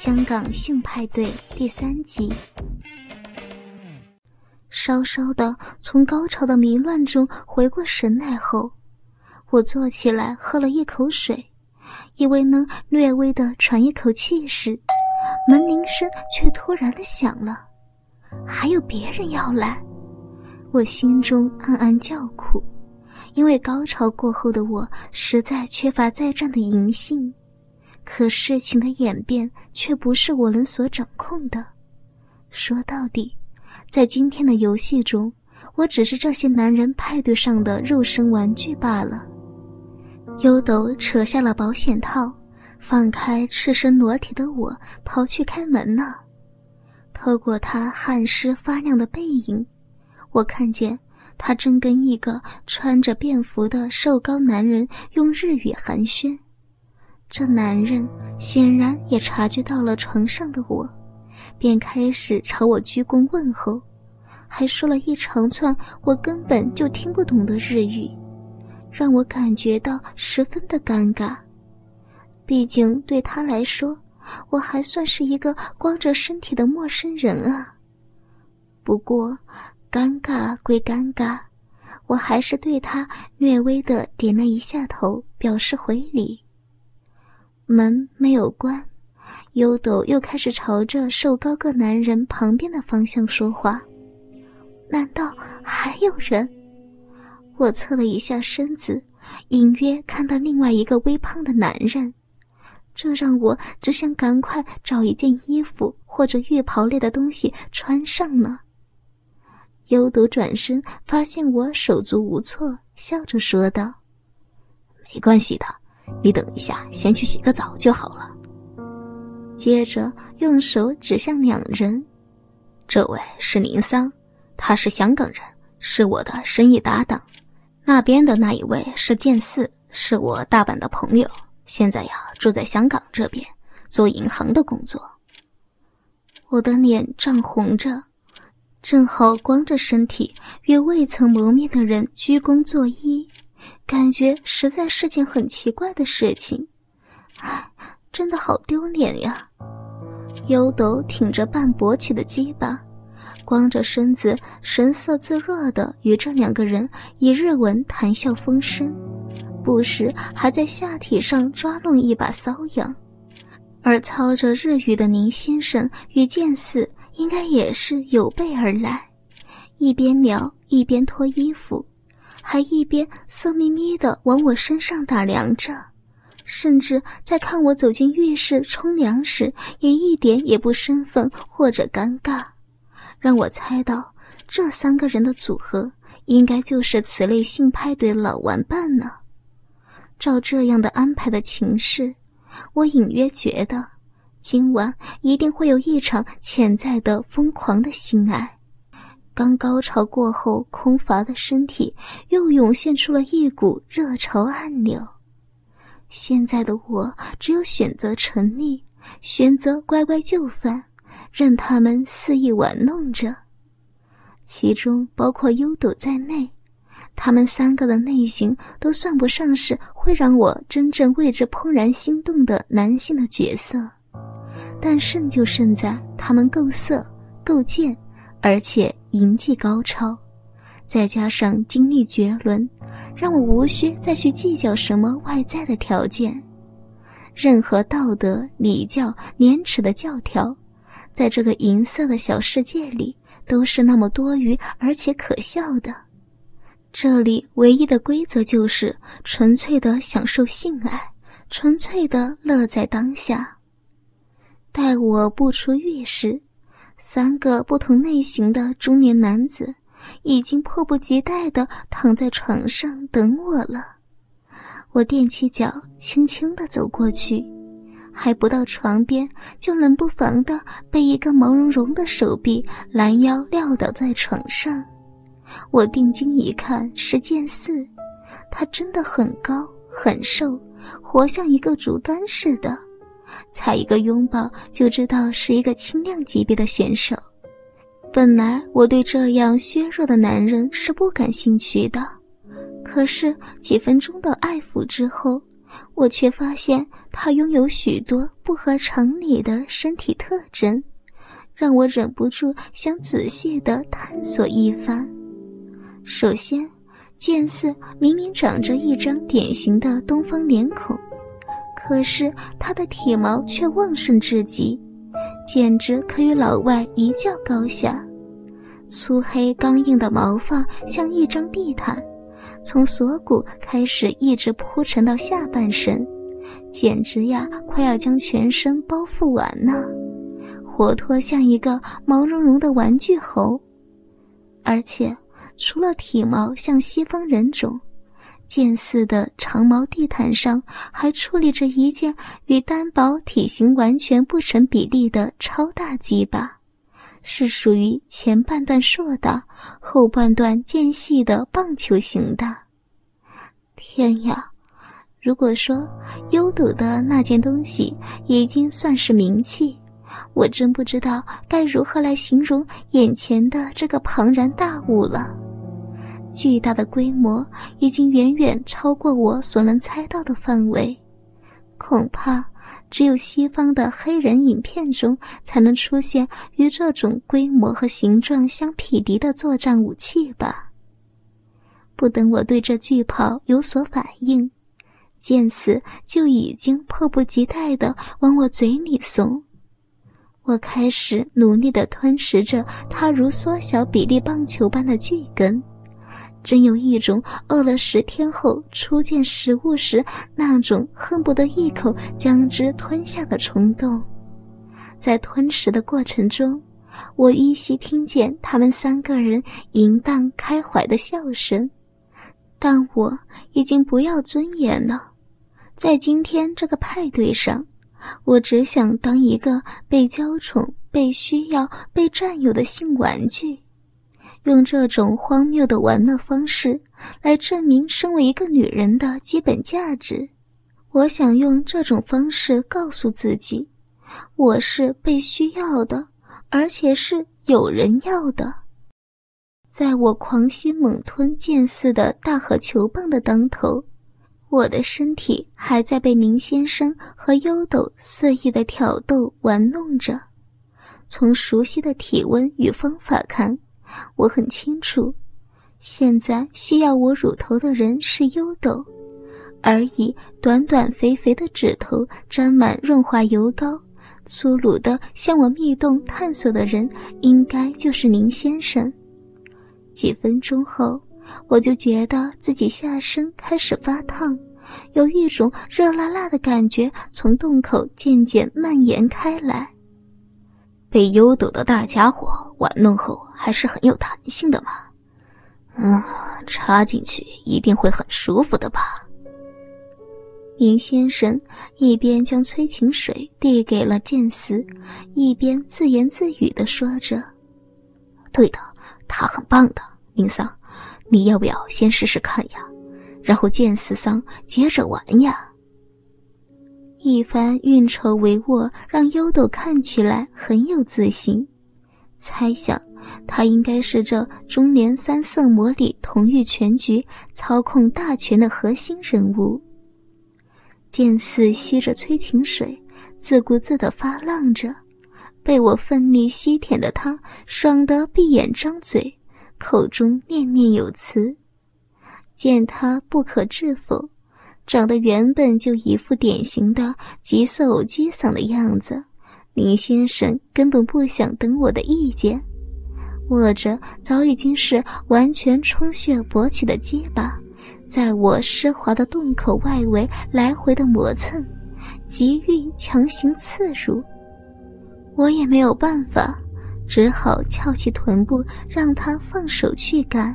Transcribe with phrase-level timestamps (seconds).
[0.00, 2.32] 香港性派对第三集。
[4.70, 8.72] 稍稍的从高潮的迷乱中回过神来后，
[9.50, 11.44] 我坐起来喝了一口水，
[12.16, 14.70] 以为能略微的喘一口气时，
[15.46, 17.62] 门铃声却突然的响了。
[18.46, 19.78] 还有别人要来，
[20.72, 22.64] 我心中暗暗叫苦，
[23.34, 27.30] 因为高潮过后的我实在缺乏再战的银杏。
[28.04, 31.64] 可事情的演变却不是我能所掌控的。
[32.50, 33.36] 说到底，
[33.88, 35.32] 在今天的游戏中，
[35.74, 39.24] 我只是这些男人派对上的肉身玩具罢了。
[40.40, 42.32] 优斗扯下了保险套，
[42.78, 46.16] 放开赤身裸体的我，跑去开门了。
[47.12, 49.64] 透过他汗湿发亮的背影，
[50.32, 50.98] 我看见
[51.36, 56.38] 他正跟一个穿着便服的瘦高男人用日语寒暄。
[57.30, 58.06] 这男人
[58.40, 60.86] 显然也察觉到了床上的我，
[61.56, 63.80] 便开始朝我鞠躬问候，
[64.48, 68.10] 还说了一长串我根本就听不懂的日语，
[68.90, 71.36] 让我感觉到十分的尴尬。
[72.44, 73.96] 毕竟对他来说，
[74.48, 77.72] 我还算是一个光着身体的陌生人啊。
[78.82, 79.38] 不过，
[79.88, 81.38] 尴尬归尴尬，
[82.08, 86.40] 我还是对他略微的点了一下头，表示回礼。
[87.72, 88.84] 门没有关，
[89.52, 93.80] 优斗又开始朝着瘦高个男人旁边的方向说话。
[94.88, 96.48] 难道还有人？
[97.56, 99.00] 我侧了一下身子，
[99.50, 102.12] 隐约看到另外一个微胖的男人，
[102.92, 108.62] 这让我只想赶快找一件衣服或者浴袍类的东西穿上了。
[109.90, 113.94] 优斗转身发现我手足无措，笑着说道
[115.14, 115.66] ：“没关系的。”
[116.22, 118.30] 你等一下，先去洗个澡就好了。
[119.56, 122.02] 接着用手指向两人，
[122.88, 124.10] 这位是林桑，
[124.56, 125.36] 他是香港人，
[125.78, 127.18] 是我的生意搭档；
[127.84, 131.28] 那边的那一位是剑四，是我大阪的朋友，
[131.66, 133.44] 现在呀住在香港这边，
[133.88, 135.00] 做银行的工作。
[136.48, 138.02] 我的脸涨红着，
[138.82, 140.34] 正好光着身体
[140.64, 143.26] 与未曾谋面的人鞠躬作揖。
[143.86, 146.66] 感觉实在是件很奇怪的事情，
[147.38, 147.70] 唉，
[148.12, 149.46] 真的好丢脸呀！
[150.46, 152.80] 优斗挺着半勃起的鸡巴，
[153.44, 156.88] 光着身子，神色自若的与这两个人
[157.18, 158.94] 以日文谈笑风生，
[159.62, 162.94] 不时还在下体上抓弄一把瘙痒。
[163.82, 169.02] 而操着日语的林先生与剑四应该也是有备而来，
[169.78, 171.84] 一边聊一边脱衣服。
[172.42, 175.72] 还一边色眯眯的往我身上打量着，
[176.44, 182.44] 甚至在看我走进浴室冲凉时，也一点也不生分或者尴尬，
[183.18, 184.14] 让我猜到
[184.48, 185.90] 这三个人的组合
[186.24, 189.10] 应该就是此类性派对老玩伴呢。
[190.18, 192.14] 照这样的安排的情势，
[192.74, 193.86] 我隐约觉得
[194.38, 198.58] 今晚一定会有一场潜在的疯狂的性爱。
[199.32, 201.94] 刚高潮过后，空乏的身体
[202.28, 205.00] 又涌现出了一股热潮暗流。
[206.08, 208.82] 现在的我只有选择沉溺，
[209.20, 210.82] 选择乖乖就范，
[211.32, 213.34] 任他们肆意玩弄着。
[214.42, 216.50] 其中包括优斗在内，
[217.14, 223.78] 他们三个的内形都算不上是会让我真正为之怦然心动的男性的角色，
[224.80, 227.06] 但胜就胜在他们够色、
[227.44, 227.96] 够贱。
[228.40, 230.16] 而且淫技高超，
[230.86, 232.68] 再加上精力绝伦，
[233.14, 236.42] 让我无需再去计较什么外在的条件。
[237.34, 240.54] 任何道德、礼教、廉耻的教条，
[241.12, 245.94] 在这个银色的小世界里，都是那么多余而且可笑的。
[246.92, 251.00] 这里唯一的规则就是纯粹的享受性爱，
[251.48, 253.56] 纯粹的乐在当下。
[254.72, 256.40] 待我步出浴室。
[257.02, 259.74] 三个不同类型的中年男子
[260.22, 263.82] 已经迫不及待地躺在床上等我了。
[264.92, 267.42] 我踮起脚，轻轻地走过去，
[268.12, 269.26] 还不到床边，
[269.58, 270.60] 就冷不防地
[270.90, 274.84] 被一个毛茸茸的手臂拦腰撂倒在床上。
[275.70, 277.72] 我定睛一看，是剑四，
[278.50, 280.60] 他真的很高很瘦，
[281.02, 282.78] 活像一个竹竿似的。
[283.52, 287.16] 才一个拥抱就知道是一个轻量级别的选手。
[288.12, 292.04] 本来我对这样削弱的男人是不感兴趣的，
[292.84, 295.40] 可是几分钟的爱抚之后，
[295.94, 300.82] 我却发现他拥有许多不合常理的身体特征，
[301.54, 305.08] 让我忍不住想仔细的探索一番。
[306.02, 306.68] 首先，
[307.16, 310.98] 剑四明明长着一张典型的东方脸孔，
[311.82, 314.78] 可是他的体毛却旺盛至极，
[315.46, 318.04] 简直可与老外一较高下。
[318.86, 322.00] 粗黑刚硬的毛发像一张地毯。
[322.62, 326.06] 从锁骨开始，一直铺陈到下半身，
[326.70, 329.82] 简直呀，快要将全身包覆完呢，
[330.66, 333.58] 活脱像一个毛茸茸的玩具猴。
[334.62, 335.16] 而且，
[335.56, 337.80] 除了体毛像西方人种，
[338.50, 340.60] 剑似的长毛地毯上
[340.90, 342.12] 还矗立着一件
[342.46, 346.58] 与单薄体型完全不成比例的超大鸡巴。
[347.22, 349.40] 是属于前半段硕大，
[349.78, 352.56] 后半段渐细的棒球形的。
[353.76, 354.50] 天呀！
[355.22, 355.86] 如果说
[356.30, 359.78] 优斗的那件东西已经算是名器，
[360.34, 365.30] 我真不知道该如何来形容眼前的这个庞然大物了。
[366.32, 367.44] 巨大的规模
[367.78, 370.96] 已经远远超过我所能猜到的范围，
[371.78, 372.44] 恐怕。
[372.88, 380.70] 只有西方的黑人影片中才能出现与这种规模和形状相匹敌的作战武器吧。
[381.96, 384.48] 不等我对这巨炮有所反应，
[385.18, 389.42] 见此就已经迫不及待地往我嘴里送。
[390.42, 395.62] 我开始努力地吞食着它如缩小比例棒球般的巨根。
[396.42, 400.04] 真有一种饿了十天后初见食物时
[400.34, 404.02] 那种恨不得一口将之吞下的冲动。
[404.98, 406.60] 在吞食的过程中，
[407.16, 409.42] 我依稀听见他们三个人
[409.72, 411.68] 淫荡开怀的笑声，
[412.58, 413.18] 但我
[413.52, 415.08] 已经不要尊严了。
[415.76, 417.64] 在今天这个派对上，
[418.24, 423.58] 我只想当一个被娇宠、被需要、被占有的性玩具。
[424.44, 426.80] 用这种荒谬的玩乐方式
[427.22, 430.28] 来证明身为一个女人的基本价值，
[430.92, 433.68] 我想用这种方式告诉自己，
[434.36, 436.06] 我是被需要的，
[436.48, 438.54] 而且是有人要的。
[439.70, 443.84] 在我狂吸猛吞剑似的大河球棒的当头，
[444.48, 450.20] 我的身体还在被林先生和优斗肆意的挑逗玩弄着。
[451.06, 453.56] 从熟悉的体温与方法看。
[454.16, 455.14] 我很清楚，
[455.78, 458.84] 现在需要我乳头的人是优斗，
[459.62, 463.80] 而以短短肥肥的指头沾满润滑油膏、
[464.24, 466.88] 粗鲁的向我密洞探索的人，
[467.22, 468.92] 应该就是您先生。
[469.92, 471.00] 几分钟后，
[471.48, 474.38] 我就觉得自己下身开始发烫，
[474.94, 479.68] 有一种热辣辣的感觉从洞口渐渐蔓延开来。
[480.90, 484.72] 被优斗的大家伙玩弄后，还是很有弹性的嘛。
[485.76, 486.02] 嗯，
[486.46, 489.06] 插进去一定会很舒服的吧？
[490.58, 491.40] 林先生
[491.78, 494.62] 一边将催情水递给了剑丝，
[495.14, 497.22] 一边自言自语的说着
[498.30, 498.58] ：“对的，
[499.08, 499.80] 他很棒的，
[500.12, 500.46] 林桑，
[501.08, 502.58] 你要不要先试试看呀？
[503.22, 505.46] 然后剑丝桑接着玩呀。”
[507.02, 511.46] 一番运筹帷幄，让优斗看起来很有自信。
[512.14, 512.80] 猜想
[513.26, 519.60] 他应该是这中年三色魔里统御全局、操控大权的核心人物。
[520.90, 522.78] 剑四吸着催情水，
[523.16, 524.74] 自顾自地发浪着，
[525.42, 529.18] 被我奋力吸舔的他爽得闭眼张嘴，
[529.58, 531.34] 口中念念有词。
[532.34, 534.10] 见他不可置否。
[534.70, 539.02] 长得原本就一副典型的急色偶机嗓的样子，
[539.52, 542.40] 林先生根本不想等我的意见，
[543.30, 547.36] 握着早已经是完全充血勃起的鸡巴，
[547.84, 551.44] 在我湿滑的洞口外围来回的磨蹭，
[552.06, 554.00] 急欲强行刺入，
[555.16, 556.38] 我也没有办法，
[556.86, 560.32] 只好翘起臀部让他放手去干。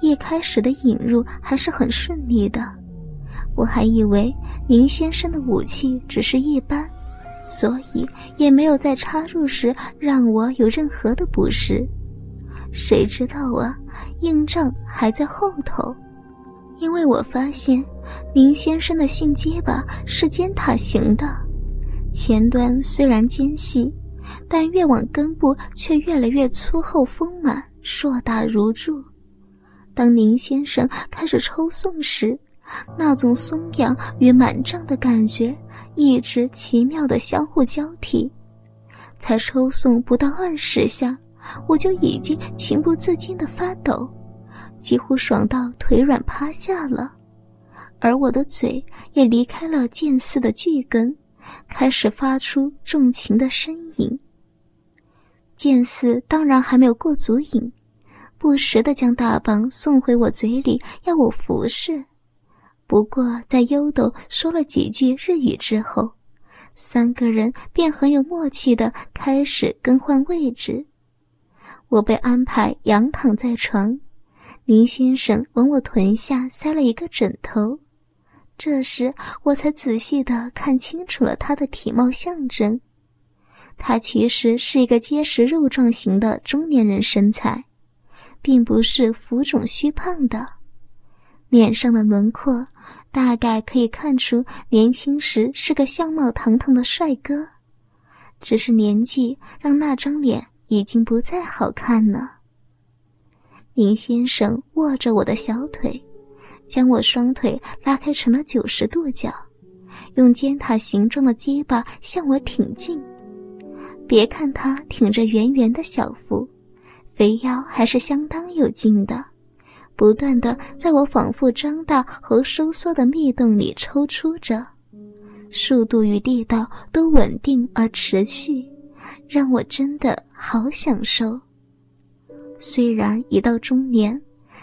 [0.00, 2.77] 一开始的引入还是很顺利的。
[3.58, 4.32] 我还以为
[4.68, 6.88] 宁先生的武器只是一般，
[7.44, 11.84] 所以也没有在插入时让我有任何的不适。
[12.70, 13.76] 谁知道啊，
[14.20, 15.92] 硬仗还在后头。
[16.78, 17.84] 因为我发现
[18.32, 21.26] 宁先生的性结巴是尖塔型的，
[22.12, 23.92] 前端虽然尖细，
[24.48, 29.02] 但越往根部却越来越粗厚丰满，硕大如柱。
[29.94, 32.38] 当宁先生开始抽送时，
[32.96, 35.56] 那种松痒与满胀的感觉
[35.94, 38.30] 一直奇妙的相互交替，
[39.18, 41.16] 才抽送不到二十下，
[41.66, 44.08] 我就已经情不自禁的发抖，
[44.78, 47.12] 几乎爽到腿软趴下了，
[48.00, 51.14] 而我的嘴也离开了剑似的巨根，
[51.68, 54.18] 开始发出重情的呻吟。
[55.56, 57.72] 剑似当然还没有过足瘾，
[58.38, 62.04] 不时的将大棒送回我嘴里，要我服侍。
[62.88, 66.10] 不过，在优斗说了几句日语之后，
[66.74, 70.86] 三个人便很有默契的开始更换位置。
[71.88, 74.00] 我被安排仰躺在床，
[74.64, 77.78] 林先生往我臀下塞了一个枕头。
[78.56, 82.80] 这时，我才仔细的看清楚了他的体貌象征。
[83.76, 87.66] 他其实是一个结实肉壮型的中年人身材，
[88.40, 90.57] 并不是浮肿虚胖的。
[91.48, 92.66] 脸上的轮廓，
[93.10, 97.46] 大概可以看出年轻时是个相貌堂堂的帅哥，
[98.40, 102.30] 只是年纪让那张脸已经不再好看了。
[103.74, 106.02] 林先生握着我的小腿，
[106.66, 109.32] 将我双腿拉开成了九十度角，
[110.16, 113.00] 用尖塔形状的鸡巴向我挺进。
[114.06, 116.48] 别看他挺着圆圆的小腹，
[117.06, 119.24] 肥腰还是相当有劲的。
[119.98, 124.64] 不断的在我仿佛张大和收缩的密洞里抽出着，
[125.50, 128.64] 速度与力道都稳定而持续，
[129.26, 131.36] 让我真的好享受。
[132.60, 134.22] 虽然已到中年，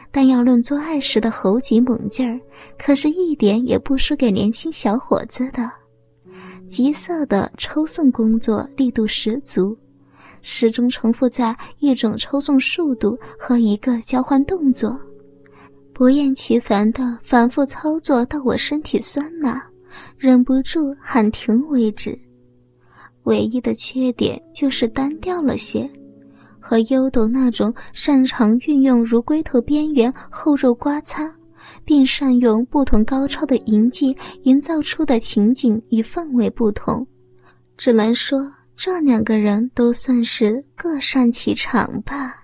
[0.09, 2.39] 但要论做爱时的猴急猛劲儿，
[2.77, 5.69] 可是一点也不输给年轻小伙子的。
[6.65, 9.77] 急色的抽送工作力度十足，
[10.41, 14.97] 始终重复在一种抽送速度和一个交换动作。
[15.95, 19.61] 不厌其烦的反复操作到我身体酸麻，
[20.17, 22.19] 忍不住喊停为止。
[23.23, 25.89] 唯一的缺点就是单调了些，
[26.59, 31.33] 和优斗那种擅长运用如龟头边缘厚肉刮擦，
[31.85, 37.07] 并善用不同高超的银技营造出的情景与氛围不同，
[37.77, 42.35] 只能说这两个人都算是各擅其长吧。